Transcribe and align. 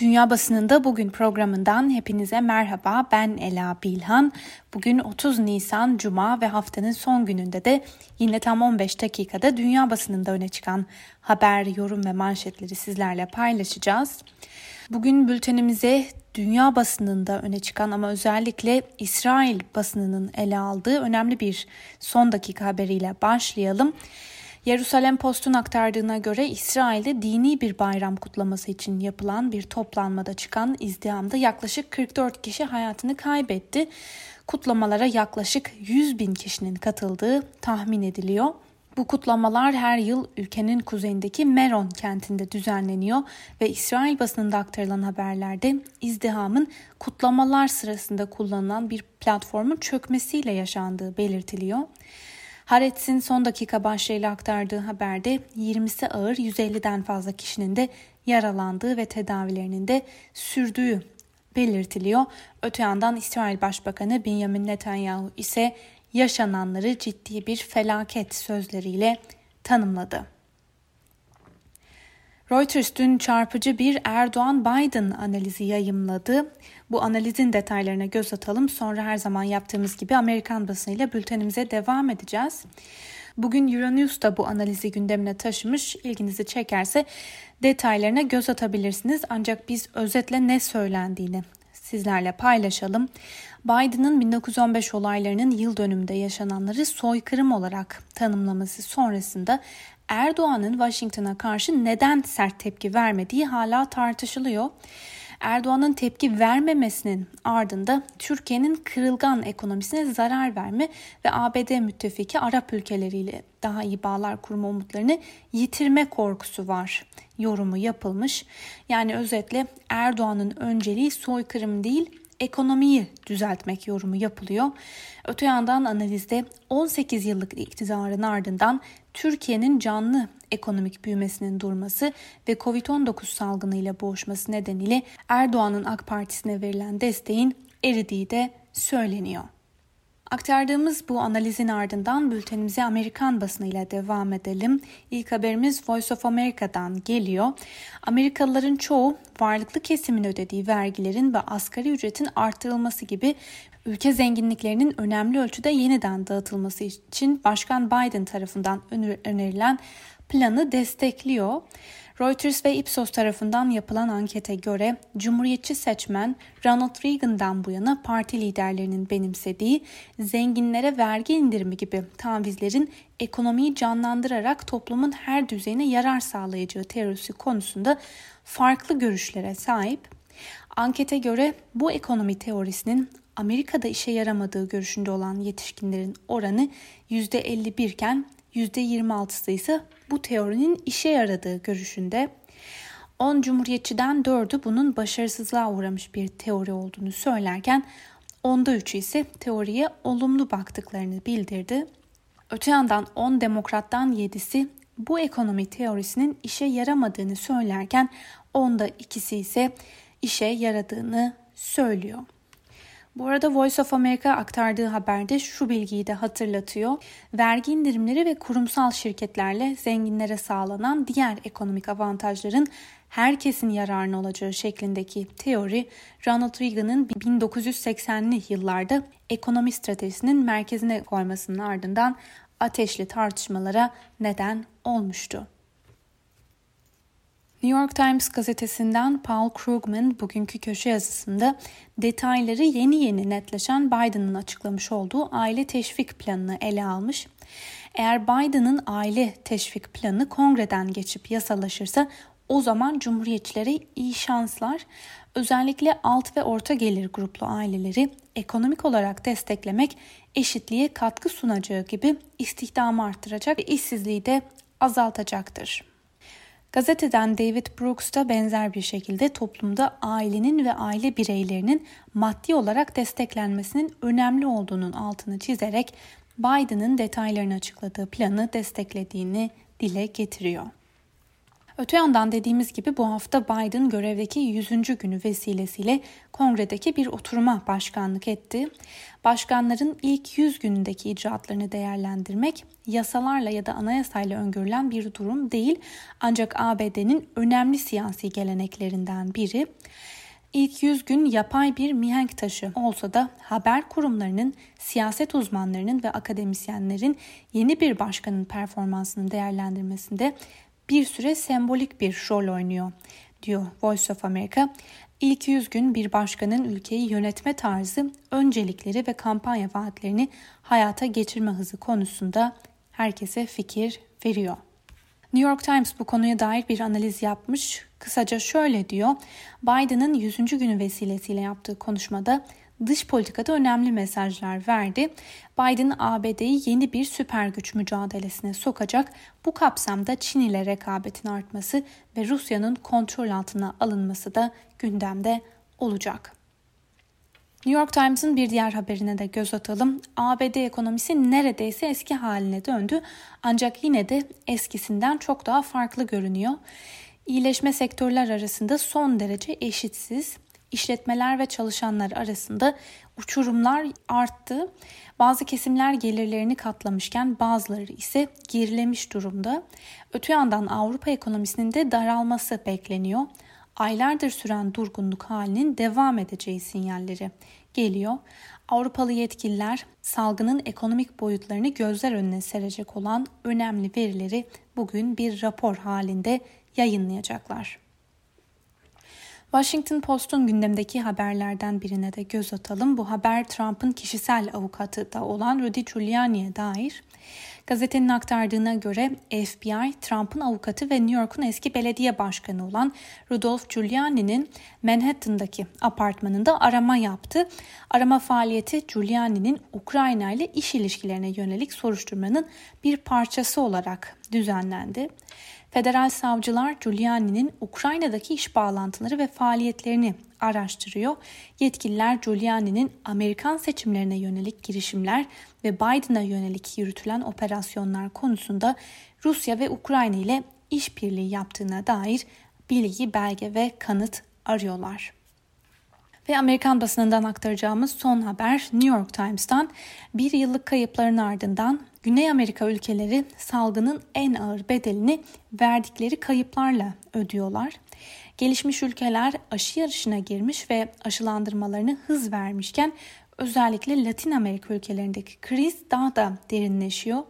Dünya 0.00 0.30
Basınında 0.30 0.84
Bugün 0.84 1.10
programından 1.10 1.90
hepinize 1.90 2.40
merhaba. 2.40 3.08
Ben 3.12 3.36
Ela 3.36 3.76
Bilhan. 3.82 4.32
Bugün 4.74 4.98
30 4.98 5.38
Nisan 5.38 5.96
Cuma 5.96 6.40
ve 6.40 6.46
haftanın 6.46 6.92
son 6.92 7.26
gününde 7.26 7.64
de 7.64 7.84
yine 8.18 8.38
tam 8.38 8.62
15 8.62 9.02
dakikada 9.02 9.56
dünya 9.56 9.90
basınında 9.90 10.32
öne 10.32 10.48
çıkan 10.48 10.86
haber, 11.20 11.66
yorum 11.66 12.04
ve 12.04 12.12
manşetleri 12.12 12.74
sizlerle 12.74 13.26
paylaşacağız. 13.26 14.18
Bugün 14.90 15.28
bültenimize 15.28 16.06
dünya 16.34 16.76
basınında 16.76 17.40
öne 17.42 17.58
çıkan 17.58 17.90
ama 17.90 18.08
özellikle 18.08 18.82
İsrail 18.98 19.60
basınının 19.74 20.30
ele 20.36 20.58
aldığı 20.58 21.00
önemli 21.00 21.40
bir 21.40 21.66
son 22.00 22.32
dakika 22.32 22.66
haberiyle 22.66 23.14
başlayalım. 23.22 23.92
Yerusalem 24.64 25.16
Post'un 25.16 25.52
aktardığına 25.52 26.18
göre 26.18 26.48
İsrail'de 26.48 27.22
dini 27.22 27.60
bir 27.60 27.78
bayram 27.78 28.16
kutlaması 28.16 28.70
için 28.70 29.00
yapılan 29.00 29.52
bir 29.52 29.62
toplanmada 29.62 30.34
çıkan 30.34 30.76
izdihamda 30.80 31.36
yaklaşık 31.36 31.90
44 31.90 32.42
kişi 32.42 32.64
hayatını 32.64 33.16
kaybetti. 33.16 33.88
Kutlamalara 34.46 35.06
yaklaşık 35.06 35.70
100 35.80 36.18
bin 36.18 36.34
kişinin 36.34 36.74
katıldığı 36.74 37.42
tahmin 37.60 38.02
ediliyor. 38.02 38.46
Bu 38.96 39.06
kutlamalar 39.06 39.74
her 39.74 39.98
yıl 39.98 40.26
ülkenin 40.36 40.78
kuzeyindeki 40.80 41.44
Meron 41.44 41.88
kentinde 41.88 42.50
düzenleniyor 42.50 43.22
ve 43.60 43.70
İsrail 43.70 44.18
basınında 44.18 44.58
aktarılan 44.58 45.02
haberlerde 45.02 45.76
izdihamın 46.00 46.68
kutlamalar 46.98 47.68
sırasında 47.68 48.26
kullanılan 48.26 48.90
bir 48.90 49.02
platformun 49.02 49.76
çökmesiyle 49.76 50.52
yaşandığı 50.52 51.16
belirtiliyor. 51.16 51.78
Haaretz'in 52.70 53.20
son 53.20 53.44
dakika 53.44 53.84
başlığıyla 53.84 54.30
aktardığı 54.30 54.78
haberde 54.78 55.40
20'si 55.56 56.08
ağır 56.08 56.34
150'den 56.36 57.02
fazla 57.02 57.32
kişinin 57.32 57.76
de 57.76 57.88
yaralandığı 58.26 58.96
ve 58.96 59.04
tedavilerinin 59.04 59.88
de 59.88 60.02
sürdüğü 60.34 61.02
belirtiliyor. 61.56 62.24
Öte 62.62 62.82
yandan 62.82 63.16
İsrail 63.16 63.60
Başbakanı 63.60 64.24
Benjamin 64.24 64.66
Netanyahu 64.66 65.30
ise 65.36 65.76
yaşananları 66.12 66.98
ciddi 66.98 67.46
bir 67.46 67.56
felaket 67.56 68.34
sözleriyle 68.34 69.18
tanımladı. 69.64 70.26
Reuters 72.50 72.94
dün 72.96 73.18
çarpıcı 73.18 73.78
bir 73.78 73.98
Erdoğan-Biden 74.04 75.10
analizi 75.10 75.64
yayımladı. 75.64 76.52
Bu 76.90 77.02
analizin 77.02 77.52
detaylarına 77.52 78.06
göz 78.06 78.32
atalım. 78.32 78.68
Sonra 78.68 79.02
her 79.02 79.16
zaman 79.16 79.42
yaptığımız 79.42 79.96
gibi 79.96 80.16
Amerikan 80.16 80.68
basınıyla 80.68 81.12
bültenimize 81.12 81.70
devam 81.70 82.10
edeceğiz. 82.10 82.64
Bugün 83.36 83.72
Euronews 83.72 84.22
da 84.22 84.36
bu 84.36 84.46
analizi 84.46 84.90
gündemine 84.92 85.34
taşımış. 85.34 85.96
İlginizi 85.96 86.44
çekerse 86.44 87.04
detaylarına 87.62 88.22
göz 88.22 88.50
atabilirsiniz. 88.50 89.22
Ancak 89.28 89.68
biz 89.68 89.88
özetle 89.94 90.46
ne 90.46 90.60
söylendiğini 90.60 91.42
sizlerle 91.72 92.32
paylaşalım. 92.32 93.08
Biden'ın 93.64 94.20
1915 94.20 94.94
olaylarının 94.94 95.50
yıl 95.50 95.76
dönümünde 95.76 96.14
yaşananları 96.14 96.86
soykırım 96.86 97.52
olarak 97.52 98.02
tanımlaması 98.14 98.82
sonrasında 98.82 99.60
Erdoğan'ın 100.08 100.72
Washington'a 100.72 101.38
karşı 101.38 101.84
neden 101.84 102.22
sert 102.22 102.58
tepki 102.58 102.94
vermediği 102.94 103.46
hala 103.46 103.90
tartışılıyor. 103.90 104.70
Erdoğan'ın 105.40 105.92
tepki 105.92 106.38
vermemesinin 106.38 107.26
ardında 107.44 108.02
Türkiye'nin 108.18 108.74
kırılgan 108.74 109.42
ekonomisine 109.42 110.04
zarar 110.04 110.56
verme 110.56 110.88
ve 111.24 111.32
ABD 111.32 111.80
müttefiki 111.80 112.38
Arap 112.38 112.72
ülkeleriyle 112.72 113.42
daha 113.62 113.82
iyi 113.82 114.02
bağlar 114.02 114.42
kurma 114.42 114.68
umutlarını 114.68 115.18
yitirme 115.52 116.08
korkusu 116.08 116.68
var 116.68 117.06
yorumu 117.38 117.76
yapılmış. 117.76 118.46
Yani 118.88 119.16
özetle 119.16 119.66
Erdoğan'ın 119.88 120.56
önceliği 120.56 121.10
soykırım 121.10 121.84
değil 121.84 122.20
ekonomiyi 122.40 123.06
düzeltmek 123.26 123.86
yorumu 123.86 124.16
yapılıyor. 124.16 124.66
Öte 125.24 125.46
yandan 125.46 125.84
analizde 125.84 126.44
18 126.70 127.24
yıllık 127.24 127.58
iktidarın 127.58 128.22
ardından 128.22 128.80
Türkiye'nin 129.14 129.78
canlı 129.78 130.28
ekonomik 130.50 131.04
büyümesinin 131.04 131.60
durması 131.60 132.12
ve 132.48 132.52
Covid-19 132.52 133.24
salgınıyla 133.24 134.00
boğuşması 134.00 134.52
nedeniyle 134.52 135.02
Erdoğan'ın 135.28 135.84
AK 135.84 136.06
Partisi'ne 136.06 136.60
verilen 136.60 137.00
desteğin 137.00 137.56
eridiği 137.84 138.30
de 138.30 138.50
söyleniyor. 138.72 139.44
Aktardığımız 140.30 141.08
bu 141.08 141.20
analizin 141.20 141.68
ardından 141.68 142.30
bültenimize 142.30 142.84
Amerikan 142.84 143.40
basınıyla 143.40 143.90
devam 143.90 144.32
edelim. 144.32 144.80
İlk 145.10 145.32
haberimiz 145.32 145.88
Voice 145.88 146.14
of 146.14 146.26
America'dan 146.26 147.02
geliyor. 147.04 147.52
Amerikalıların 148.02 148.76
çoğu 148.76 149.16
varlıklı 149.40 149.80
kesimin 149.80 150.24
ödediği 150.24 150.66
vergilerin 150.66 151.34
ve 151.34 151.38
asgari 151.38 151.90
ücretin 151.90 152.28
artırılması 152.36 153.04
gibi 153.04 153.34
ülke 153.86 154.12
zenginliklerinin 154.12 155.00
önemli 155.00 155.38
ölçüde 155.38 155.70
yeniden 155.70 156.26
dağıtılması 156.26 156.84
için 156.84 157.40
Başkan 157.44 157.86
Biden 157.86 158.24
tarafından 158.24 158.82
önerilen 159.24 159.78
planı 160.30 160.72
destekliyor. 160.72 161.62
Reuters 162.20 162.64
ve 162.64 162.76
Ipsos 162.76 163.10
tarafından 163.10 163.70
yapılan 163.70 164.08
ankete 164.08 164.54
göre 164.54 164.96
Cumhuriyetçi 165.16 165.74
seçmen 165.74 166.36
Ronald 166.66 167.04
Reagan'dan 167.04 167.64
bu 167.64 167.70
yana 167.70 168.02
parti 168.04 168.40
liderlerinin 168.40 169.10
benimsediği 169.10 169.84
zenginlere 170.18 170.98
vergi 170.98 171.34
indirimi 171.34 171.76
gibi 171.76 172.02
tavizlerin 172.18 172.90
ekonomiyi 173.20 173.74
canlandırarak 173.74 174.66
toplumun 174.66 175.12
her 175.12 175.48
düzeyine 175.48 175.88
yarar 175.88 176.20
sağlayacağı 176.20 176.84
teorisi 176.84 177.32
konusunda 177.32 177.98
farklı 178.44 178.98
görüşlere 178.98 179.54
sahip. 179.54 180.00
Ankete 180.76 181.18
göre 181.18 181.54
bu 181.74 181.92
ekonomi 181.92 182.38
teorisinin 182.38 183.08
Amerika'da 183.36 183.88
işe 183.88 184.10
yaramadığı 184.10 184.68
görüşünde 184.68 185.10
olan 185.10 185.34
yetişkinlerin 185.40 186.14
oranı 186.28 186.68
%51 187.10 187.82
iken 187.82 188.26
%26'sı 188.54 189.50
ise 189.50 189.80
bu 190.10 190.22
teorinin 190.22 190.82
işe 190.86 191.08
yaradığı 191.08 191.56
görüşünde. 191.56 192.28
10 193.18 193.42
cumhuriyetçiden 193.42 194.22
4'ü 194.22 194.64
bunun 194.64 194.96
başarısızlığa 194.96 195.72
uğramış 195.72 196.14
bir 196.14 196.28
teori 196.28 196.72
olduğunu 196.72 197.12
söylerken 197.12 197.84
onda 198.42 198.76
3'ü 198.76 198.98
ise 198.98 199.24
teoriye 199.24 199.88
olumlu 200.04 200.50
baktıklarını 200.50 201.20
bildirdi. 201.26 201.86
Öte 202.50 202.70
yandan 202.70 203.06
10 203.14 203.40
demokrattan 203.40 204.12
7'si 204.12 204.68
bu 204.98 205.20
ekonomi 205.20 205.66
teorisinin 205.66 206.38
işe 206.42 206.64
yaramadığını 206.64 207.36
söylerken 207.36 208.08
onda 208.54 208.86
ikisi 208.86 209.36
ise 209.36 209.72
işe 210.22 210.44
yaradığını 210.44 211.36
söylüyor. 211.54 212.18
Bu 213.16 213.26
arada 213.26 213.54
Voice 213.54 213.82
of 213.82 213.94
America 213.94 214.32
aktardığı 214.32 214.86
haberde 214.86 215.38
şu 215.38 215.68
bilgiyi 215.68 216.06
de 216.06 216.12
hatırlatıyor. 216.12 216.96
Vergi 217.34 217.72
indirimleri 217.72 218.24
ve 218.24 218.34
kurumsal 218.34 218.90
şirketlerle 218.90 219.76
zenginlere 219.76 220.36
sağlanan 220.36 221.06
diğer 221.06 221.38
ekonomik 221.44 221.88
avantajların 221.88 222.66
herkesin 223.08 223.68
yararına 223.68 224.20
olacağı 224.20 224.52
şeklindeki 224.52 225.26
teori 225.36 225.88
Ronald 226.26 226.60
Reagan'ın 226.60 227.06
1980'li 227.06 228.42
yıllarda 228.48 229.02
ekonomi 229.30 229.72
stratejisinin 229.72 230.44
merkezine 230.44 231.02
koymasının 231.02 231.58
ardından 231.58 232.16
ateşli 232.60 233.06
tartışmalara 233.06 233.90
neden 234.20 234.64
olmuştu. 234.84 235.46
New 237.62 237.80
York 237.80 237.94
Times 237.94 238.28
gazetesinden 238.28 239.22
Paul 239.22 239.50
Krugman 239.50 240.20
bugünkü 240.20 240.58
köşe 240.58 240.90
yazısında 240.90 241.56
detayları 241.98 242.62
yeni 242.62 243.04
yeni 243.04 243.30
netleşen 243.30 243.86
Biden'ın 243.86 244.34
açıklamış 244.34 244.92
olduğu 244.92 245.34
aile 245.34 245.66
teşvik 245.66 246.18
planını 246.18 246.58
ele 246.60 246.84
almış. 246.84 247.26
Eğer 247.94 248.22
Biden'ın 248.22 248.82
aile 248.86 249.34
teşvik 249.44 249.94
planı 249.94 250.28
kongreden 250.28 250.92
geçip 250.92 251.30
yasalaşırsa 251.30 252.08
o 252.48 252.60
zaman 252.60 252.98
cumhuriyetçilere 252.98 253.78
iyi 253.96 254.14
şanslar. 254.14 254.86
Özellikle 255.34 255.98
alt 256.02 256.36
ve 256.36 256.42
orta 256.42 256.74
gelir 256.74 257.08
gruplu 257.12 257.46
aileleri 257.46 258.10
ekonomik 258.36 258.84
olarak 258.84 259.24
desteklemek 259.24 259.96
eşitliğe 260.34 260.94
katkı 260.94 261.28
sunacağı 261.28 261.82
gibi 261.84 262.16
istihdamı 262.38 263.04
arttıracak 263.04 263.58
ve 263.58 263.62
işsizliği 263.62 264.26
de 264.26 264.42
azaltacaktır. 264.80 265.89
Gazeteden 266.72 267.38
David 267.38 267.66
Brooks 267.80 268.12
da 268.14 268.28
benzer 268.28 268.74
bir 268.74 268.82
şekilde 268.82 269.28
toplumda 269.28 269.98
ailenin 270.02 270.64
ve 270.64 270.72
aile 270.72 271.16
bireylerinin 271.16 271.86
maddi 272.14 272.54
olarak 272.54 272.96
desteklenmesinin 272.96 273.94
önemli 274.02 274.46
olduğunun 274.46 274.92
altını 274.92 275.38
çizerek 275.38 275.94
Biden'ın 276.38 276.98
detaylarını 276.98 277.54
açıkladığı 277.54 278.06
planı 278.06 278.52
desteklediğini 278.52 279.50
dile 279.80 280.06
getiriyor. 280.06 280.66
Öte 281.80 281.96
yandan 281.96 282.32
dediğimiz 282.32 282.72
gibi 282.72 282.96
bu 282.96 283.08
hafta 283.08 283.44
Biden 283.44 283.88
görevdeki 283.88 284.40
100. 284.40 284.70
günü 284.98 285.20
vesilesiyle 285.24 286.00
kongredeki 286.32 286.96
bir 286.96 287.06
oturuma 287.06 287.62
başkanlık 287.66 288.28
etti. 288.28 288.68
Başkanların 289.24 289.98
ilk 290.02 290.38
100 290.38 290.58
günündeki 290.58 291.10
icraatlarını 291.10 291.72
değerlendirmek 291.72 292.64
yasalarla 292.86 293.50
ya 293.50 293.66
da 293.66 293.72
anayasayla 293.72 294.40
öngörülen 294.40 294.90
bir 294.90 295.14
durum 295.14 295.50
değil 295.50 295.80
ancak 296.20 296.60
ABD'nin 296.60 297.28
önemli 297.36 297.78
siyasi 297.78 298.30
geleneklerinden 298.30 299.34
biri. 299.34 299.66
İlk 300.52 300.82
100 300.82 301.04
gün 301.04 301.24
yapay 301.24 301.76
bir 301.76 301.92
mihenk 301.92 302.36
taşı 302.36 302.72
olsa 302.74 303.14
da 303.14 303.30
haber 303.42 303.88
kurumlarının, 303.88 304.54
siyaset 304.78 305.34
uzmanlarının 305.34 306.02
ve 306.02 306.10
akademisyenlerin 306.10 307.16
yeni 307.52 307.80
bir 307.80 307.98
başkanın 307.98 308.44
performansını 308.44 309.30
değerlendirmesinde 309.30 310.34
bir 310.90 311.04
süre 311.04 311.34
sembolik 311.34 312.00
bir 312.00 312.26
rol 312.30 312.54
oynuyor, 312.54 312.92
diyor 313.42 313.66
Voice 313.82 314.12
of 314.12 314.24
America. 314.24 314.74
İlk 315.20 315.48
100 315.48 315.70
gün 315.70 315.94
bir 315.94 316.12
başkanın 316.12 316.64
ülkeyi 316.64 317.10
yönetme 317.10 317.52
tarzı, 317.52 318.12
öncelikleri 318.30 319.06
ve 319.06 319.12
kampanya 319.12 319.68
vaatlerini 319.74 320.28
hayata 320.62 321.06
geçirme 321.06 321.50
hızı 321.50 321.76
konusunda 321.76 322.56
herkese 322.92 323.46
fikir 323.46 324.00
veriyor. 324.24 324.56
New 325.32 325.50
York 325.50 325.62
Times 325.62 325.94
bu 325.98 326.04
konuya 326.04 326.38
dair 326.38 326.64
bir 326.68 326.80
analiz 326.80 327.22
yapmış. 327.22 327.86
Kısaca 327.98 328.38
şöyle 328.38 328.88
diyor. 328.88 329.10
Biden'ın 329.62 330.14
100. 330.14 330.36
günü 330.36 330.78
vesilesiyle 330.78 331.40
yaptığı 331.40 331.78
konuşmada 331.78 332.46
dış 332.86 333.06
politikada 333.06 333.52
önemli 333.52 333.92
mesajlar 333.92 334.68
verdi. 334.68 335.08
Biden 335.58 335.92
ABD'yi 335.98 336.62
yeni 336.70 336.92
bir 336.92 337.04
süper 337.04 337.48
güç 337.48 337.74
mücadelesine 337.74 338.54
sokacak. 338.54 339.12
Bu 339.46 339.54
kapsamda 339.54 340.16
Çin 340.16 340.40
ile 340.40 340.66
rekabetin 340.66 341.28
artması 341.28 341.82
ve 342.16 342.28
Rusya'nın 342.28 342.74
kontrol 342.74 343.30
altına 343.30 343.74
alınması 343.80 344.34
da 344.34 344.50
gündemde 344.78 345.40
olacak. 345.78 346.32
New 347.66 347.80
York 347.80 347.92
Times'ın 347.92 348.36
bir 348.36 348.50
diğer 348.50 348.72
haberine 348.72 349.18
de 349.18 349.26
göz 349.26 349.54
atalım. 349.54 350.00
ABD 350.16 350.54
ekonomisi 350.54 351.30
neredeyse 351.30 351.86
eski 351.86 352.14
haline 352.14 352.64
döndü 352.64 353.00
ancak 353.42 353.84
yine 353.84 354.08
de 354.08 354.22
eskisinden 354.46 355.18
çok 355.18 355.46
daha 355.46 355.62
farklı 355.62 356.06
görünüyor. 356.06 356.52
İyileşme 357.26 357.72
sektörler 357.72 358.28
arasında 358.28 358.78
son 358.78 359.20
derece 359.20 359.56
eşitsiz. 359.60 360.36
İşletmeler 360.70 361.38
ve 361.38 361.46
çalışanlar 361.46 362.12
arasında 362.12 362.76
uçurumlar 363.18 363.86
arttı. 364.08 364.72
Bazı 365.18 365.44
kesimler 365.44 365.94
gelirlerini 365.94 366.54
katlamışken 366.54 367.38
bazıları 367.38 367.92
ise 367.92 368.28
gerilemiş 368.48 369.12
durumda. 369.12 369.62
Öte 370.12 370.32
yandan 370.32 370.66
Avrupa 370.66 371.10
ekonomisinin 371.10 371.72
de 371.72 371.90
daralması 371.90 372.60
bekleniyor 372.66 373.26
aylardır 373.80 374.30
süren 374.30 374.74
durgunluk 374.74 375.22
halinin 375.22 375.78
devam 375.78 376.18
edeceği 376.18 376.60
sinyalleri 376.60 377.30
geliyor. 377.74 378.14
Avrupalı 378.68 379.12
yetkililer 379.12 379.86
salgının 380.02 380.62
ekonomik 380.64 381.20
boyutlarını 381.20 381.68
gözler 381.68 382.12
önüne 382.12 382.40
serecek 382.40 382.96
olan 382.96 383.26
önemli 383.44 383.90
verileri 383.96 384.46
bugün 384.76 385.16
bir 385.16 385.42
rapor 385.42 385.76
halinde 385.76 386.40
yayınlayacaklar. 386.76 387.78
Washington 389.52 390.00
Post'un 390.00 390.46
gündemdeki 390.46 391.00
haberlerden 391.00 391.80
birine 391.80 392.12
de 392.12 392.22
göz 392.22 392.52
atalım. 392.52 392.96
Bu 392.96 393.10
haber 393.10 393.48
Trump'ın 393.48 393.92
kişisel 393.92 394.50
avukatı 394.52 395.12
da 395.12 395.24
olan 395.24 395.58
Rudy 395.58 395.80
Giuliani'ye 395.80 396.56
dair. 396.56 397.02
Gazetenin 397.66 398.08
aktardığına 398.08 398.74
göre 398.74 399.10
FBI, 399.30 399.94
Trump'ın 400.00 400.40
avukatı 400.40 400.90
ve 400.90 400.94
New 400.94 401.20
York'un 401.20 401.42
eski 401.42 401.74
belediye 401.74 402.18
başkanı 402.18 402.66
olan 402.66 402.92
Rudolph 403.30 403.68
Giuliani'nin 403.68 404.50
Manhattan'daki 404.82 405.66
apartmanında 405.80 406.60
arama 406.60 406.96
yaptı. 406.96 407.48
Arama 407.90 408.18
faaliyeti 408.18 408.86
Giuliani'nin 408.86 409.60
Ukrayna 409.72 410.32
ile 410.32 410.46
iş 410.46 410.74
ilişkilerine 410.74 411.28
yönelik 411.28 411.72
soruşturmanın 411.72 412.46
bir 412.84 412.96
parçası 412.96 413.60
olarak 413.60 414.16
düzenlendi. 414.32 415.08
Federal 415.70 416.10
savcılar 416.10 416.76
Giuliani'nin 416.80 417.52
Ukrayna'daki 417.60 418.34
iş 418.34 418.56
bağlantıları 418.56 419.18
ve 419.18 419.26
faaliyetlerini 419.26 420.14
araştırıyor. 420.40 421.16
Yetkililer 421.60 422.14
Giuliani'nin 422.14 422.92
Amerikan 423.04 423.56
seçimlerine 423.56 424.16
yönelik 424.16 424.62
girişimler 424.62 425.26
ve 425.64 425.76
Biden'a 425.76 426.20
yönelik 426.20 426.78
yürütülen 426.78 427.20
operasyonlar 427.20 428.10
konusunda 428.10 428.76
Rusya 429.24 429.58
ve 429.58 429.70
Ukrayna 429.70 430.16
ile 430.16 430.42
işbirliği 430.70 431.30
yaptığına 431.30 431.86
dair 431.86 432.26
bilgi, 432.70 433.14
belge 433.14 433.54
ve 433.54 433.72
kanıt 433.78 434.22
arıyorlar. 434.44 435.19
Ve 436.30 436.38
Amerikan 436.38 436.80
basınından 436.80 437.24
aktaracağımız 437.24 437.90
son 437.90 438.20
haber 438.20 438.68
New 438.72 438.98
York 438.98 439.12
Times'tan 439.12 439.70
bir 440.14 440.32
yıllık 440.32 440.66
kayıpların 440.66 441.16
ardından 441.16 441.80
Güney 442.02 442.30
Amerika 442.30 442.70
ülkeleri 442.70 443.24
salgının 443.36 444.02
en 444.14 444.34
ağır 444.34 444.68
bedelini 444.68 445.22
verdikleri 445.60 446.20
kayıplarla 446.20 446.94
ödüyorlar. 447.14 447.72
Gelişmiş 448.38 448.82
ülkeler 448.82 449.32
aşı 449.50 449.80
yarışına 449.80 450.18
girmiş 450.18 450.70
ve 450.70 450.92
aşılandırmalarını 451.04 451.98
hız 452.06 452.32
vermişken 452.32 452.92
özellikle 453.38 454.04
Latin 454.04 454.30
Amerika 454.30 454.74
ülkelerindeki 454.74 455.40
kriz 455.40 455.90
daha 455.90 456.16
da 456.16 456.32
derinleşiyor. 456.50 457.22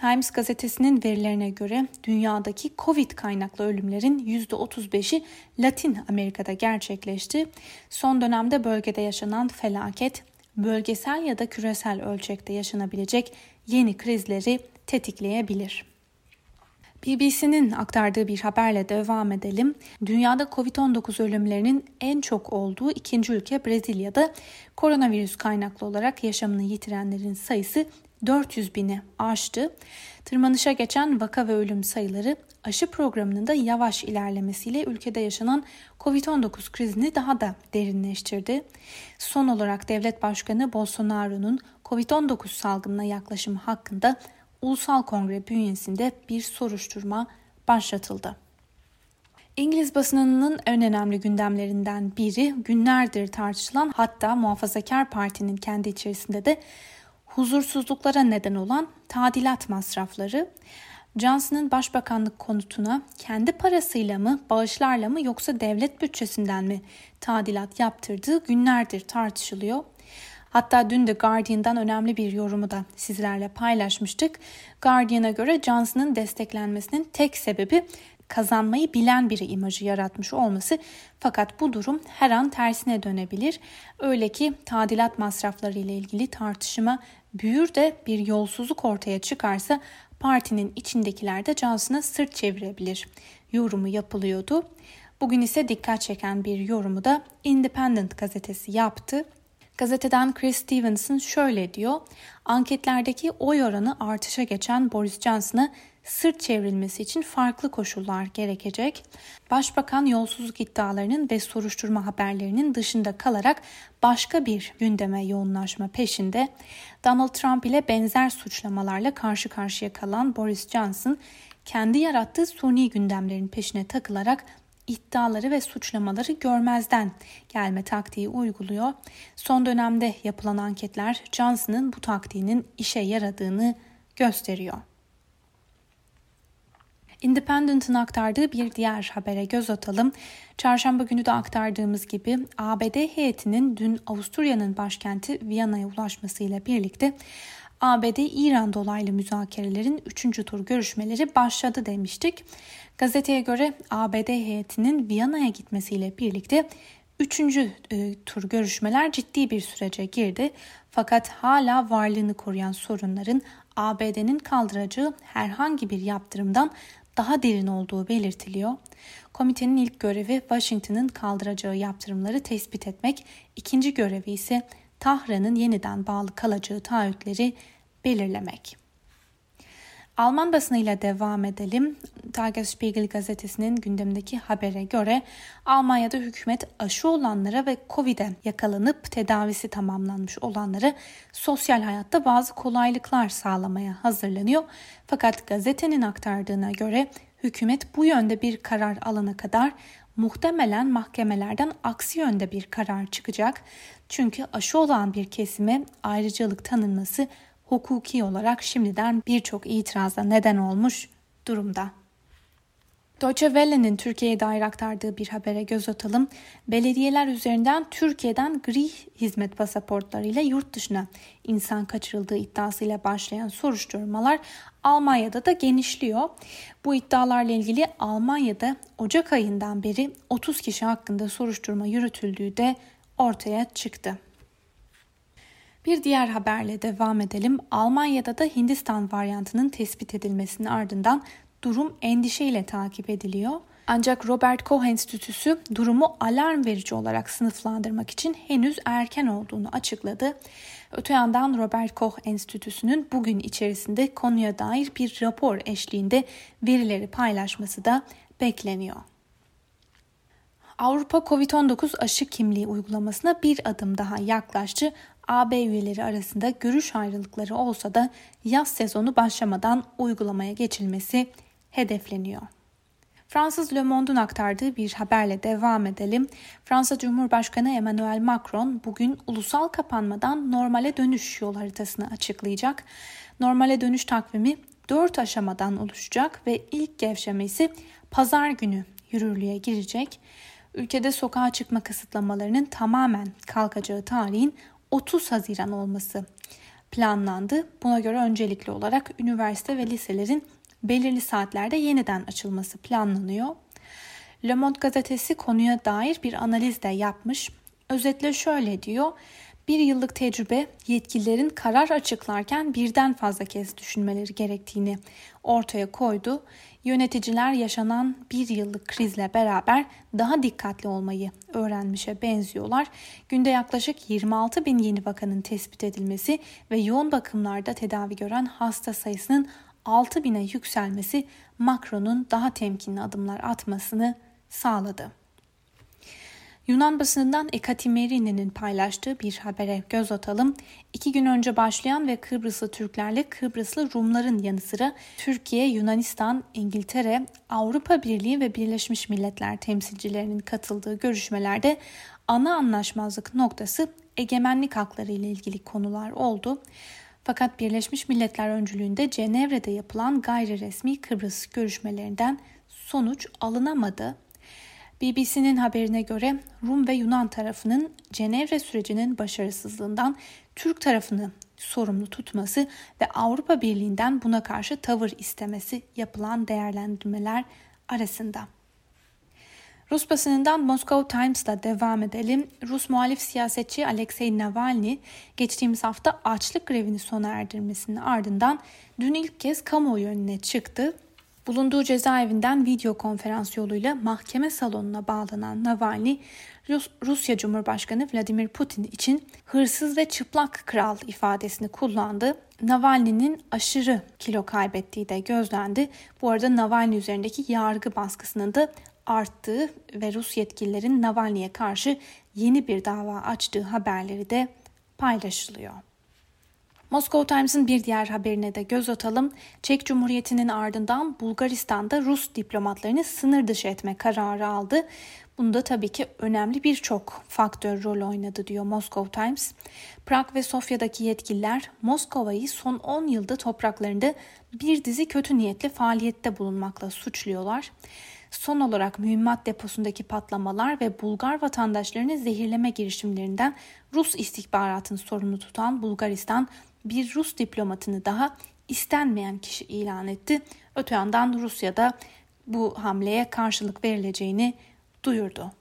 Times 0.00 0.30
gazetesinin 0.30 1.04
verilerine 1.04 1.50
göre 1.50 1.86
dünyadaki 2.04 2.70
Covid 2.78 3.10
kaynaklı 3.10 3.64
ölümlerin 3.64 4.18
%35'i 4.18 5.24
Latin 5.58 5.98
Amerika'da 6.08 6.52
gerçekleşti. 6.52 7.46
Son 7.90 8.20
dönemde 8.20 8.64
bölgede 8.64 9.00
yaşanan 9.00 9.48
felaket 9.48 10.24
bölgesel 10.56 11.22
ya 11.22 11.38
da 11.38 11.46
küresel 11.46 12.02
ölçekte 12.02 12.52
yaşanabilecek 12.52 13.32
yeni 13.66 13.96
krizleri 13.96 14.60
tetikleyebilir. 14.86 15.87
BBC'nin 17.06 17.70
aktardığı 17.70 18.28
bir 18.28 18.40
haberle 18.40 18.88
devam 18.88 19.32
edelim. 19.32 19.74
Dünyada 20.06 20.42
Covid-19 20.42 21.22
ölümlerinin 21.22 21.84
en 22.00 22.20
çok 22.20 22.52
olduğu 22.52 22.90
ikinci 22.90 23.32
ülke 23.32 23.64
Brezilya'da 23.64 24.32
koronavirüs 24.76 25.36
kaynaklı 25.36 25.86
olarak 25.86 26.24
yaşamını 26.24 26.62
yitirenlerin 26.62 27.34
sayısı 27.34 27.86
400 28.26 28.74
bini 28.74 29.00
aştı. 29.18 29.72
Tırmanışa 30.24 30.72
geçen 30.72 31.20
vaka 31.20 31.48
ve 31.48 31.54
ölüm 31.54 31.84
sayıları 31.84 32.36
aşı 32.64 32.86
programının 32.86 33.46
da 33.46 33.54
yavaş 33.54 34.04
ilerlemesiyle 34.04 34.84
ülkede 34.84 35.20
yaşanan 35.20 35.64
Covid-19 36.00 36.72
krizini 36.72 37.14
daha 37.14 37.40
da 37.40 37.54
derinleştirdi. 37.74 38.64
Son 39.18 39.48
olarak 39.48 39.88
devlet 39.88 40.22
başkanı 40.22 40.72
Bolsonaro'nun 40.72 41.58
Covid-19 41.84 42.48
salgınına 42.48 43.04
yaklaşımı 43.04 43.58
hakkında 43.58 44.16
Ulusal 44.62 45.02
Kongre 45.02 45.46
bünyesinde 45.46 46.12
bir 46.28 46.40
soruşturma 46.40 47.26
başlatıldı. 47.68 48.36
İngiliz 49.56 49.94
basınının 49.94 50.60
en 50.66 50.82
önemli 50.82 51.20
gündemlerinden 51.20 52.12
biri 52.16 52.54
günlerdir 52.58 53.28
tartışılan 53.28 53.92
hatta 53.96 54.34
Muhafazakar 54.34 55.10
Parti'nin 55.10 55.56
kendi 55.56 55.88
içerisinde 55.88 56.44
de 56.44 56.60
huzursuzluklara 57.26 58.20
neden 58.20 58.54
olan 58.54 58.88
tadilat 59.08 59.68
masrafları. 59.68 60.50
Johnson'ın 61.16 61.70
başbakanlık 61.70 62.38
konutuna 62.38 63.02
kendi 63.18 63.52
parasıyla 63.52 64.18
mı, 64.18 64.40
bağışlarla 64.50 65.08
mı 65.08 65.24
yoksa 65.24 65.60
devlet 65.60 66.02
bütçesinden 66.02 66.64
mi 66.64 66.80
tadilat 67.20 67.80
yaptırdığı 67.80 68.44
günlerdir 68.44 69.00
tartışılıyor. 69.00 69.84
Hatta 70.50 70.90
dün 70.90 71.06
de 71.06 71.12
Guardian'dan 71.12 71.76
önemli 71.76 72.16
bir 72.16 72.32
yorumu 72.32 72.70
da 72.70 72.84
sizlerle 72.96 73.48
paylaşmıştık. 73.48 74.40
Guardian'a 74.82 75.30
göre 75.30 75.60
Johnson'ın 75.62 76.16
desteklenmesinin 76.16 77.08
tek 77.12 77.36
sebebi 77.36 77.86
kazanmayı 78.28 78.92
bilen 78.92 79.30
biri 79.30 79.44
imajı 79.44 79.84
yaratmış 79.84 80.32
olması 80.32 80.78
fakat 81.20 81.60
bu 81.60 81.72
durum 81.72 82.00
her 82.06 82.30
an 82.30 82.50
tersine 82.50 83.02
dönebilir. 83.02 83.60
Öyle 83.98 84.28
ki 84.28 84.52
tadilat 84.64 85.18
masrafları 85.18 85.78
ile 85.78 85.94
ilgili 85.94 86.26
tartışma 86.26 86.98
büyür 87.34 87.74
de 87.74 87.96
bir 88.06 88.26
yolsuzluk 88.26 88.84
ortaya 88.84 89.18
çıkarsa 89.18 89.80
partinin 90.20 90.72
içindekiler 90.76 91.46
de 91.46 91.54
Johnson'a 91.54 92.02
sırt 92.02 92.34
çevirebilir 92.34 93.08
yorumu 93.52 93.88
yapılıyordu. 93.88 94.62
Bugün 95.20 95.40
ise 95.40 95.68
dikkat 95.68 96.00
çeken 96.00 96.44
bir 96.44 96.58
yorumu 96.58 97.04
da 97.04 97.22
Independent 97.44 98.18
gazetesi 98.18 98.76
yaptı. 98.76 99.24
Gazeteden 99.78 100.34
Chris 100.34 100.56
Stevenson 100.56 101.18
şöyle 101.18 101.74
diyor. 101.74 102.00
Anketlerdeki 102.44 103.30
oy 103.30 103.62
oranı 103.64 103.96
artışa 104.00 104.42
geçen 104.42 104.92
Boris 104.92 105.20
Johnson'a 105.20 105.70
sırt 106.04 106.40
çevrilmesi 106.40 107.02
için 107.02 107.22
farklı 107.22 107.70
koşullar 107.70 108.28
gerekecek. 108.34 109.04
Başbakan 109.50 110.06
yolsuzluk 110.06 110.60
iddialarının 110.60 111.28
ve 111.30 111.40
soruşturma 111.40 112.06
haberlerinin 112.06 112.74
dışında 112.74 113.18
kalarak 113.18 113.62
başka 114.02 114.46
bir 114.46 114.72
gündeme 114.78 115.24
yoğunlaşma 115.24 115.88
peşinde. 115.88 116.48
Donald 117.04 117.28
Trump 117.28 117.66
ile 117.66 117.88
benzer 117.88 118.30
suçlamalarla 118.30 119.14
karşı 119.14 119.48
karşıya 119.48 119.92
kalan 119.92 120.36
Boris 120.36 120.68
Johnson 120.68 121.18
kendi 121.64 121.98
yarattığı 121.98 122.46
suni 122.46 122.90
gündemlerin 122.90 123.48
peşine 123.48 123.84
takılarak 123.84 124.44
iddiaları 124.88 125.50
ve 125.50 125.60
suçlamaları 125.60 126.32
görmezden 126.32 127.12
gelme 127.48 127.82
taktiği 127.82 128.28
uyguluyor. 128.28 128.92
Son 129.36 129.66
dönemde 129.66 130.14
yapılan 130.24 130.56
anketler 130.56 131.22
Johnson'ın 131.32 131.92
bu 131.92 132.00
taktiğinin 132.00 132.66
işe 132.78 133.00
yaradığını 133.00 133.74
gösteriyor. 134.16 134.78
Independent'ın 137.22 137.94
aktardığı 137.94 138.52
bir 138.52 138.72
diğer 138.72 139.10
habere 139.14 139.44
göz 139.44 139.70
atalım. 139.70 140.12
Çarşamba 140.58 141.02
günü 141.02 141.24
de 141.24 141.32
aktardığımız 141.32 142.06
gibi 142.06 142.38
ABD 142.58 143.16
heyetinin 143.16 143.76
dün 143.76 144.00
Avusturya'nın 144.06 144.76
başkenti 144.76 145.38
Viyana'ya 145.42 145.86
ulaşmasıyla 145.86 146.66
birlikte 146.66 147.16
ABD-İran 147.80 148.72
dolaylı 148.72 149.12
müzakerelerin 149.12 150.02
3. 150.06 150.44
tur 150.46 150.66
görüşmeleri 150.66 151.34
başladı 151.34 151.86
demiştik. 151.86 152.44
Gazeteye 152.98 153.40
göre 153.40 153.74
ABD 153.90 154.28
heyetinin 154.28 155.08
Viyana'ya 155.08 155.48
gitmesiyle 155.48 156.18
birlikte 156.18 156.68
3. 157.20 157.40
E, 157.40 158.14
tur 158.26 158.42
görüşmeler 158.42 159.12
ciddi 159.12 159.50
bir 159.50 159.60
sürece 159.60 160.04
girdi. 160.04 160.50
Fakat 160.90 161.28
hala 161.28 161.90
varlığını 161.90 162.34
koruyan 162.34 162.72
sorunların 162.72 163.42
ABD'nin 163.76 164.38
kaldıracağı 164.38 165.14
herhangi 165.22 165.90
bir 165.90 166.00
yaptırımdan 166.00 166.70
daha 167.16 167.42
derin 167.42 167.66
olduğu 167.66 168.08
belirtiliyor. 168.08 168.72
Komitenin 169.32 169.76
ilk 169.76 170.00
görevi 170.00 170.40
Washington'ın 170.40 171.08
kaldıracağı 171.08 171.76
yaptırımları 171.76 172.40
tespit 172.40 172.86
etmek, 172.86 173.26
ikinci 173.56 173.94
görevi 173.94 174.30
ise 174.30 174.62
Tahran'ın 175.00 175.54
yeniden 175.54 176.06
bağlı 176.06 176.34
kalacağı 176.34 176.80
taahhütleri 176.80 177.54
belirlemek. 178.04 178.87
Alman 180.18 180.52
basınıyla 180.52 181.02
devam 181.02 181.44
edelim. 181.44 181.96
Tagesspiegel 182.32 183.06
gazetesinin 183.06 183.76
gündemdeki 183.76 184.38
habere 184.38 184.84
göre 184.84 185.22
Almanya'da 185.66 186.16
hükümet 186.16 186.64
aşı 186.78 187.08
olanlara 187.08 187.66
ve 187.66 187.76
Covid'e 187.90 188.30
yakalanıp 188.44 189.10
tedavisi 189.10 189.68
tamamlanmış 189.68 190.38
olanlara 190.38 190.94
sosyal 191.32 191.82
hayatta 191.82 192.24
bazı 192.24 192.54
kolaylıklar 192.54 193.28
sağlamaya 193.28 193.96
hazırlanıyor. 194.02 194.64
Fakat 195.06 195.46
gazetenin 195.46 196.02
aktardığına 196.02 196.70
göre 196.70 197.10
hükümet 197.42 197.96
bu 197.96 198.04
yönde 198.04 198.42
bir 198.42 198.56
karar 198.56 198.98
alana 199.02 199.36
kadar 199.36 199.72
muhtemelen 200.16 200.90
mahkemelerden 200.90 201.72
aksi 201.82 202.18
yönde 202.18 202.52
bir 202.52 202.62
karar 202.62 203.06
çıkacak. 203.06 203.62
Çünkü 204.08 204.46
aşı 204.52 204.78
olan 204.78 205.14
bir 205.14 205.24
kesime 205.24 205.84
ayrıcalık 206.02 206.64
tanınması 206.64 207.28
hukuki 207.68 208.24
olarak 208.24 208.62
şimdiden 208.62 209.22
birçok 209.26 209.66
itiraza 209.66 210.22
neden 210.22 210.56
olmuş 210.56 211.08
durumda. 211.46 211.90
Deutsche 213.20 213.46
Welle'nin 213.46 213.96
Türkiye'ye 213.96 214.40
dair 214.40 214.60
aktardığı 214.60 215.16
bir 215.16 215.28
habere 215.28 215.62
göz 215.62 215.88
atalım. 215.88 216.28
Belediyeler 216.68 217.26
üzerinden 217.26 217.86
Türkiye'den 217.90 218.62
gri 218.62 218.88
hizmet 219.20 219.56
pasaportlarıyla 219.56 220.42
yurt 220.42 220.74
dışına 220.74 221.06
insan 221.44 221.84
kaçırıldığı 221.84 222.36
iddiasıyla 222.36 223.04
başlayan 223.04 223.48
soruşturmalar 223.48 224.38
Almanya'da 224.82 225.44
da 225.44 225.52
genişliyor. 225.52 226.28
Bu 226.84 226.94
iddialarla 226.94 227.52
ilgili 227.52 227.86
Almanya'da 227.98 228.76
Ocak 228.98 229.32
ayından 229.32 229.82
beri 229.82 230.10
30 230.30 230.60
kişi 230.60 230.84
hakkında 230.84 231.28
soruşturma 231.28 231.86
yürütüldüğü 231.86 232.56
de 232.56 232.76
ortaya 233.18 233.64
çıktı. 233.64 234.18
Bir 235.88 236.02
diğer 236.02 236.28
haberle 236.28 236.82
devam 236.82 237.20
edelim. 237.20 237.58
Almanya'da 237.70 238.38
da 238.38 238.44
Hindistan 238.44 239.12
varyantının 239.12 239.68
tespit 239.68 240.14
edilmesinin 240.14 240.68
ardından 240.68 241.22
durum 241.64 241.96
endişeyle 242.02 242.66
takip 242.66 243.10
ediliyor. 243.10 243.52
Ancak 243.86 244.28
Robert 244.28 244.62
Koch 244.62 244.86
Enstitüsü 244.86 245.58
durumu 245.74 246.16
alarm 246.20 246.64
verici 246.64 246.94
olarak 246.94 247.30
sınıflandırmak 247.30 248.10
için 248.10 248.34
henüz 248.34 248.78
erken 248.84 249.26
olduğunu 249.26 249.68
açıkladı. 249.72 250.36
Öte 250.92 251.14
yandan 251.14 251.58
Robert 251.58 251.94
Koch 251.94 252.14
Enstitüsü'nün 252.24 253.08
bugün 253.12 253.38
içerisinde 253.38 254.14
konuya 254.14 254.58
dair 254.58 254.92
bir 254.96 255.18
rapor 255.22 255.58
eşliğinde 255.66 256.24
verileri 256.62 257.06
paylaşması 257.06 257.84
da 257.84 258.02
bekleniyor. 258.40 258.96
Avrupa 260.78 261.18
Covid-19 261.18 261.98
aşı 261.98 262.26
kimliği 262.26 262.66
uygulamasına 262.66 263.42
bir 263.42 263.60
adım 263.64 263.98
daha 263.98 264.18
yaklaştı 264.18 264.92
AB 265.28 265.62
üyeleri 265.64 266.04
arasında 266.04 266.50
görüş 266.50 266.96
ayrılıkları 266.96 267.54
olsa 267.54 267.94
da 267.94 268.10
yaz 268.44 268.68
sezonu 268.68 269.16
başlamadan 269.16 269.84
uygulamaya 269.98 270.52
geçilmesi 270.52 271.28
hedefleniyor. 271.70 272.42
Fransız 273.28 273.72
Le 273.72 273.82
Monde'un 273.82 274.16
aktardığı 274.16 274.76
bir 274.76 274.92
haberle 274.92 275.42
devam 275.42 275.86
edelim. 275.86 276.28
Fransa 276.64 276.98
Cumhurbaşkanı 276.98 277.70
Emmanuel 277.70 278.20
Macron 278.20 278.80
bugün 278.84 279.18
ulusal 279.26 279.68
kapanmadan 279.68 280.52
normale 280.52 280.96
dönüş 280.96 281.40
yol 281.40 281.54
haritasını 281.54 282.10
açıklayacak. 282.10 282.84
Normale 283.40 283.80
dönüş 283.80 284.04
takvimi 284.04 284.56
4 284.88 285.18
aşamadan 285.18 285.76
oluşacak 285.76 286.40
ve 286.46 286.62
ilk 286.70 286.98
gevşemesi 286.98 287.72
pazar 288.10 288.50
günü 288.50 288.84
yürürlüğe 289.10 289.58
girecek. 289.58 290.20
Ülkede 290.74 291.12
sokağa 291.12 291.50
çıkma 291.50 291.80
kısıtlamalarının 291.80 292.64
tamamen 292.64 293.26
kalkacağı 293.46 294.02
tarihin 294.02 294.54
30 294.90 295.32
Haziran 295.32 295.72
olması 295.72 296.24
planlandı. 296.90 297.66
Buna 297.82 298.00
göre 298.00 298.16
öncelikli 298.16 298.70
olarak 298.70 299.10
üniversite 299.18 299.76
ve 299.76 299.86
liselerin 299.86 300.44
belirli 300.82 301.20
saatlerde 301.20 301.76
yeniden 301.76 302.24
açılması 302.28 302.78
planlanıyor. 302.78 303.46
Le 304.44 304.54
Monde 304.54 304.78
gazetesi 304.80 305.34
konuya 305.34 305.84
dair 305.84 306.20
bir 306.22 306.32
analiz 306.32 306.82
de 306.82 306.88
yapmış. 306.88 307.50
Özetle 307.88 308.32
şöyle 308.32 308.82
diyor. 308.82 309.12
Bir 309.68 309.78
yıllık 309.78 310.14
tecrübe 310.14 310.66
yetkililerin 310.86 311.48
karar 311.48 311.90
açıklarken 311.90 312.74
birden 312.74 313.14
fazla 313.14 313.44
kez 313.44 313.76
düşünmeleri 313.76 314.34
gerektiğini 314.34 314.98
ortaya 315.42 315.92
koydu. 315.92 316.42
Yöneticiler 316.84 317.52
yaşanan 317.52 318.16
bir 318.30 318.48
yıllık 318.48 318.88
krizle 318.88 319.30
beraber 319.34 319.86
daha 320.18 320.42
dikkatli 320.42 320.88
olmayı 320.88 321.30
öğrenmişe 321.54 322.22
benziyorlar. 322.22 322.86
Günde 323.28 323.50
yaklaşık 323.50 324.10
26 324.10 324.64
bin 324.64 324.78
yeni 324.78 325.06
vakanın 325.06 325.40
tespit 325.40 325.84
edilmesi 325.84 326.38
ve 326.70 326.78
yoğun 326.78 327.12
bakımlarda 327.12 327.72
tedavi 327.72 328.16
gören 328.16 328.46
hasta 328.46 328.92
sayısının 328.92 329.48
6 329.84 330.24
bine 330.24 330.42
yükselmesi 330.42 331.26
Macron'un 331.58 332.26
daha 332.30 332.50
temkinli 332.50 333.00
adımlar 333.00 333.40
atmasını 333.42 334.14
sağladı. 334.48 335.17
Yunan 336.68 337.00
basınından 337.00 337.48
Ekaterimini'nin 337.52 338.50
paylaştığı 338.50 339.20
bir 339.20 339.36
habere 339.36 339.82
göz 339.88 340.12
atalım. 340.12 340.54
İki 340.92 341.12
gün 341.12 341.26
önce 341.26 341.56
başlayan 341.56 342.08
ve 342.08 342.16
Kıbrıslı 342.16 342.70
Türklerle 342.70 343.22
Kıbrıslı 343.22 343.94
Rumların 343.94 344.38
yanı 344.38 344.60
sıra 344.60 344.94
Türkiye, 345.18 345.68
Yunanistan, 345.68 346.44
İngiltere, 346.54 347.26
Avrupa 347.50 348.02
Birliği 348.02 348.40
ve 348.40 348.54
Birleşmiş 348.54 349.08
Milletler 349.08 349.56
temsilcilerinin 349.56 350.38
katıldığı 350.38 350.98
görüşmelerde 350.98 351.78
ana 352.28 352.54
anlaşmazlık 352.56 353.34
noktası 353.34 353.88
egemenlik 354.16 354.76
hakları 354.76 355.12
ile 355.12 355.30
ilgili 355.30 355.58
konular 355.58 356.10
oldu. 356.10 356.62
Fakat 357.24 357.60
Birleşmiş 357.60 358.08
Milletler 358.08 358.48
öncülüğünde 358.48 359.10
Cenevre'de 359.10 359.70
yapılan 359.70 360.22
gayri 360.22 360.60
resmi 360.60 361.00
Kıbrıs 361.00 361.46
görüşmelerinden 361.46 362.38
sonuç 362.68 363.26
alınamadı. 363.40 364.16
BBC'nin 365.02 365.56
haberine 365.56 366.02
göre 366.02 366.40
Rum 366.66 366.88
ve 366.88 366.92
Yunan 366.92 367.28
tarafının 367.28 367.92
Cenevre 368.12 368.58
sürecinin 368.58 369.18
başarısızlığından 369.18 370.16
Türk 370.56 370.80
tarafını 370.80 371.30
sorumlu 371.56 372.06
tutması 372.06 372.66
ve 373.00 373.08
Avrupa 373.14 373.60
Birliği'nden 373.60 374.22
buna 374.22 374.42
karşı 374.42 374.76
tavır 374.76 375.12
istemesi 375.18 375.82
yapılan 375.96 376.48
değerlendirmeler 376.48 377.44
arasında. 377.88 378.48
Rus 379.90 380.10
basınından 380.10 380.60
Moscow 380.60 381.18
Times'la 381.18 381.62
devam 381.62 382.02
edelim. 382.02 382.46
Rus 382.68 382.90
muhalif 382.90 383.20
siyasetçi 383.20 383.86
Alexei 383.86 384.38
Navalny 384.38 384.98
geçtiğimiz 385.36 385.84
hafta 385.84 386.20
açlık 386.24 386.66
grevini 386.66 386.98
sona 386.98 387.28
erdirmesinin 387.28 387.96
ardından 387.96 388.60
dün 389.00 389.14
ilk 389.14 389.40
kez 389.40 389.64
kamuoyu 389.64 390.08
önüne 390.08 390.38
çıktı 390.38 390.96
Bulunduğu 391.48 391.82
cezaevinden 391.82 392.66
video 392.66 392.94
konferans 392.94 393.56
yoluyla 393.56 393.94
mahkeme 393.94 394.50
salonuna 394.50 395.06
bağlanan 395.06 395.64
Navalny, 395.64 396.16
Rus 396.68 396.90
Rusya 397.06 397.36
Cumhurbaşkanı 397.36 398.08
Vladimir 398.14 398.48
Putin 398.48 398.84
için 398.84 399.26
hırsız 399.44 399.96
ve 399.96 400.04
çıplak 400.04 400.62
kral 400.66 400.96
ifadesini 401.06 401.68
kullandı. 401.68 402.36
Navalny'nin 402.62 403.42
aşırı 403.50 404.02
kilo 404.18 404.46
kaybettiği 404.46 405.08
de 405.08 405.20
gözlendi. 405.20 405.88
Bu 406.22 406.30
arada 406.30 406.56
Navalny 406.56 406.96
üzerindeki 406.96 407.52
yargı 407.52 407.96
baskısının 407.96 408.54
da 408.54 408.72
arttığı 409.06 409.70
ve 409.94 410.14
Rus 410.14 410.36
yetkililerin 410.36 411.02
Navalny'ye 411.02 411.52
karşı 411.52 411.98
yeni 412.34 412.68
bir 412.68 412.84
dava 412.84 413.20
açtığı 413.20 413.62
haberleri 413.62 414.30
de 414.30 414.48
paylaşılıyor. 414.98 415.74
Moscow 416.90 417.34
Times'ın 417.34 417.66
bir 417.66 417.84
diğer 417.84 418.06
haberine 418.06 418.54
de 418.54 418.62
göz 418.62 418.88
atalım. 418.88 419.32
Çek 419.62 419.86
Cumhuriyeti'nin 419.86 420.48
ardından 420.48 421.20
Bulgaristan'da 421.20 422.02
Rus 422.02 422.34
diplomatlarını 422.34 423.04
sınır 423.04 423.48
dışı 423.48 423.68
etme 423.68 423.96
kararı 423.96 424.46
aldı. 424.46 424.86
Bunda 425.38 425.62
tabii 425.62 425.88
ki 425.88 426.06
önemli 426.18 426.64
birçok 426.64 427.22
faktör 427.28 427.82
rol 427.82 428.08
oynadı 428.08 428.46
diyor 428.46 428.64
Moscow 428.64 429.24
Times. 429.24 429.52
Prag 430.06 430.34
ve 430.34 430.42
Sofya'daki 430.42 431.04
yetkililer 431.04 431.70
Moskova'yı 431.82 432.48
son 432.48 432.78
10 432.78 433.06
yılda 433.06 433.36
topraklarında 433.36 434.14
bir 434.52 434.84
dizi 434.84 435.08
kötü 435.08 435.38
niyetli 435.38 435.68
faaliyette 435.68 436.38
bulunmakla 436.38 436.90
suçluyorlar. 436.90 437.72
Son 438.30 438.60
olarak 438.60 438.98
mühimmat 438.98 439.46
deposundaki 439.46 440.02
patlamalar 440.02 440.80
ve 440.80 441.00
Bulgar 441.00 441.42
vatandaşlarını 441.42 442.18
zehirleme 442.18 442.70
girişimlerinden 442.70 443.54
Rus 443.94 444.14
istihbaratını 444.14 444.98
sorumlu 444.98 445.38
tutan 445.38 445.82
Bulgaristan 445.82 446.48
bir 446.90 447.14
Rus 447.14 447.36
diplomatını 447.36 448.04
daha 448.04 448.36
istenmeyen 448.68 449.38
kişi 449.38 449.64
ilan 449.64 450.08
etti. 450.08 450.42
Öte 450.76 450.94
yandan 450.94 451.40
Rusya'da 451.40 451.92
bu 452.46 452.74
hamleye 452.78 453.30
karşılık 453.30 453.84
verileceğini 453.84 454.54
duyurdu. 455.04 455.52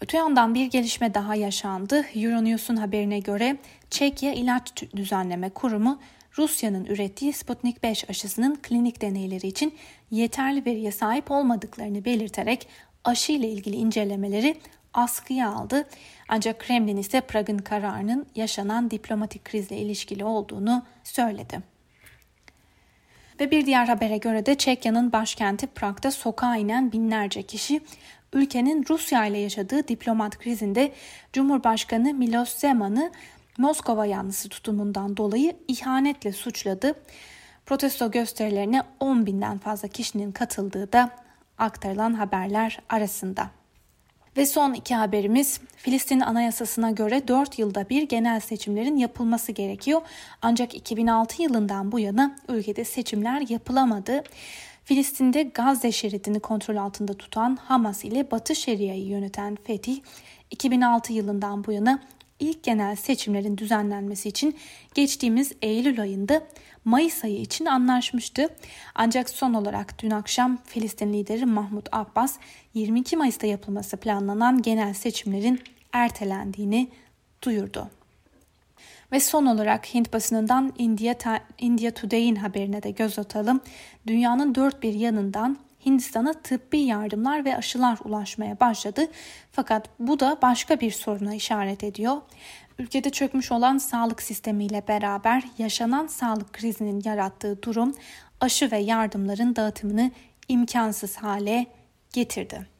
Öte 0.00 0.16
yandan 0.16 0.54
bir 0.54 0.66
gelişme 0.66 1.14
daha 1.14 1.34
yaşandı. 1.34 2.04
Euronews'un 2.14 2.76
haberine 2.76 3.18
göre 3.18 3.56
Çekya 3.90 4.32
İlaç 4.32 4.82
Düzenleme 4.96 5.50
Kurumu 5.50 6.00
Rusya'nın 6.38 6.84
ürettiği 6.84 7.32
Sputnik 7.32 7.82
5 7.82 8.10
aşısının 8.10 8.58
klinik 8.62 9.02
deneyleri 9.02 9.46
için 9.46 9.74
yeterli 10.10 10.66
veriye 10.66 10.92
sahip 10.92 11.30
olmadıklarını 11.30 12.04
belirterek 12.04 12.68
aşı 13.04 13.32
ile 13.32 13.48
ilgili 13.48 13.76
incelemeleri 13.76 14.56
askıya 14.94 15.50
aldı. 15.50 15.86
Ancak 16.28 16.60
Kremlin 16.60 16.96
ise 16.96 17.20
Prag'ın 17.20 17.58
kararının 17.58 18.26
yaşanan 18.34 18.90
diplomatik 18.90 19.44
krizle 19.44 19.76
ilişkili 19.76 20.24
olduğunu 20.24 20.82
söyledi. 21.04 21.60
Ve 23.40 23.50
bir 23.50 23.66
diğer 23.66 23.86
habere 23.86 24.18
göre 24.18 24.46
de 24.46 24.54
Çekya'nın 24.54 25.12
başkenti 25.12 25.66
Prag'da 25.66 26.10
sokağa 26.10 26.56
inen 26.56 26.92
binlerce 26.92 27.42
kişi 27.42 27.80
ülkenin 28.32 28.84
Rusya 28.88 29.26
ile 29.26 29.38
yaşadığı 29.38 29.88
diplomat 29.88 30.38
krizinde 30.38 30.92
Cumhurbaşkanı 31.32 32.14
Miloš 32.14 32.48
Zeman'ı 32.48 33.12
Moskova 33.58 34.06
yanlısı 34.06 34.48
tutumundan 34.48 35.16
dolayı 35.16 35.56
ihanetle 35.68 36.32
suçladı. 36.32 36.94
Protesto 37.66 38.10
gösterilerine 38.10 38.82
10 39.00 39.26
binden 39.26 39.58
fazla 39.58 39.88
kişinin 39.88 40.32
katıldığı 40.32 40.92
da 40.92 41.10
aktarılan 41.58 42.14
haberler 42.14 42.78
arasında. 42.88 43.50
Ve 44.36 44.46
son 44.46 44.72
iki 44.72 44.94
haberimiz 44.94 45.60
Filistin 45.76 46.20
Anayasası'na 46.20 46.90
göre 46.90 47.28
4 47.28 47.58
yılda 47.58 47.88
bir 47.88 48.02
genel 48.02 48.40
seçimlerin 48.40 48.96
yapılması 48.96 49.52
gerekiyor. 49.52 50.02
Ancak 50.42 50.74
2006 50.74 51.42
yılından 51.42 51.92
bu 51.92 52.00
yana 52.00 52.36
ülkede 52.48 52.84
seçimler 52.84 53.44
yapılamadı. 53.48 54.22
Filistin'de 54.84 55.42
Gazze 55.42 55.92
şeridini 55.92 56.40
kontrol 56.40 56.76
altında 56.76 57.14
tutan 57.14 57.56
Hamas 57.56 58.04
ile 58.04 58.30
Batı 58.30 58.54
Şeria'yı 58.54 59.06
yöneten 59.06 59.56
Fetih 59.64 60.00
2006 60.50 61.12
yılından 61.12 61.64
bu 61.64 61.72
yana 61.72 61.98
ilk 62.40 62.62
genel 62.62 62.96
seçimlerin 62.96 63.58
düzenlenmesi 63.58 64.28
için 64.28 64.56
geçtiğimiz 64.94 65.52
Eylül 65.62 66.00
ayında 66.00 66.42
Mayıs 66.84 67.24
ayı 67.24 67.40
için 67.40 67.64
anlaşmıştı. 67.64 68.48
Ancak 68.94 69.30
son 69.30 69.54
olarak 69.54 70.02
dün 70.02 70.10
akşam 70.10 70.58
Filistin 70.64 71.12
lideri 71.12 71.46
Mahmut 71.46 71.88
Abbas 71.92 72.36
22 72.74 73.16
Mayıs'ta 73.16 73.46
yapılması 73.46 73.96
planlanan 73.96 74.62
genel 74.62 74.94
seçimlerin 74.94 75.60
ertelendiğini 75.92 76.88
duyurdu. 77.42 77.90
Ve 79.12 79.20
son 79.20 79.46
olarak 79.46 79.94
Hint 79.94 80.12
basınından 80.12 80.72
India, 80.78 81.14
India 81.58 81.90
Today'in 81.90 82.36
haberine 82.36 82.82
de 82.82 82.90
göz 82.90 83.18
atalım. 83.18 83.60
Dünyanın 84.06 84.54
dört 84.54 84.82
bir 84.82 84.94
yanından 84.94 85.58
Hindistan'a 85.86 86.32
tıbbi 86.32 86.78
yardımlar 86.78 87.44
ve 87.44 87.56
aşılar 87.56 87.98
ulaşmaya 88.04 88.60
başladı. 88.60 89.06
Fakat 89.52 89.88
bu 89.98 90.20
da 90.20 90.38
başka 90.42 90.80
bir 90.80 90.90
soruna 90.90 91.34
işaret 91.34 91.84
ediyor. 91.84 92.16
Ülkede 92.78 93.10
çökmüş 93.10 93.52
olan 93.52 93.78
sağlık 93.78 94.22
sistemiyle 94.22 94.82
beraber 94.88 95.44
yaşanan 95.58 96.06
sağlık 96.06 96.52
krizinin 96.52 97.02
yarattığı 97.04 97.62
durum 97.62 97.94
aşı 98.40 98.70
ve 98.70 98.78
yardımların 98.78 99.56
dağıtımını 99.56 100.10
imkansız 100.48 101.16
hale 101.16 101.66
getirdi. 102.12 102.73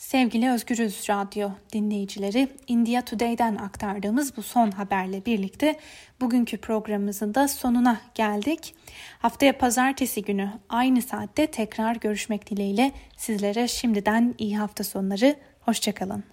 Sevgili 0.00 0.50
Özgürüz 0.50 1.06
Radyo 1.10 1.50
dinleyicileri, 1.72 2.48
India 2.66 3.02
Today'den 3.04 3.56
aktardığımız 3.56 4.36
bu 4.36 4.42
son 4.42 4.70
haberle 4.70 5.26
birlikte 5.26 5.78
bugünkü 6.20 6.56
programımızın 6.56 7.34
da 7.34 7.48
sonuna 7.48 8.00
geldik. 8.14 8.74
Haftaya 9.18 9.58
pazartesi 9.58 10.22
günü 10.22 10.50
aynı 10.68 11.02
saatte 11.02 11.46
tekrar 11.46 11.96
görüşmek 11.96 12.50
dileğiyle 12.50 12.92
sizlere 13.16 13.68
şimdiden 13.68 14.34
iyi 14.38 14.58
hafta 14.58 14.84
sonları, 14.84 15.36
hoşçakalın. 15.60 16.24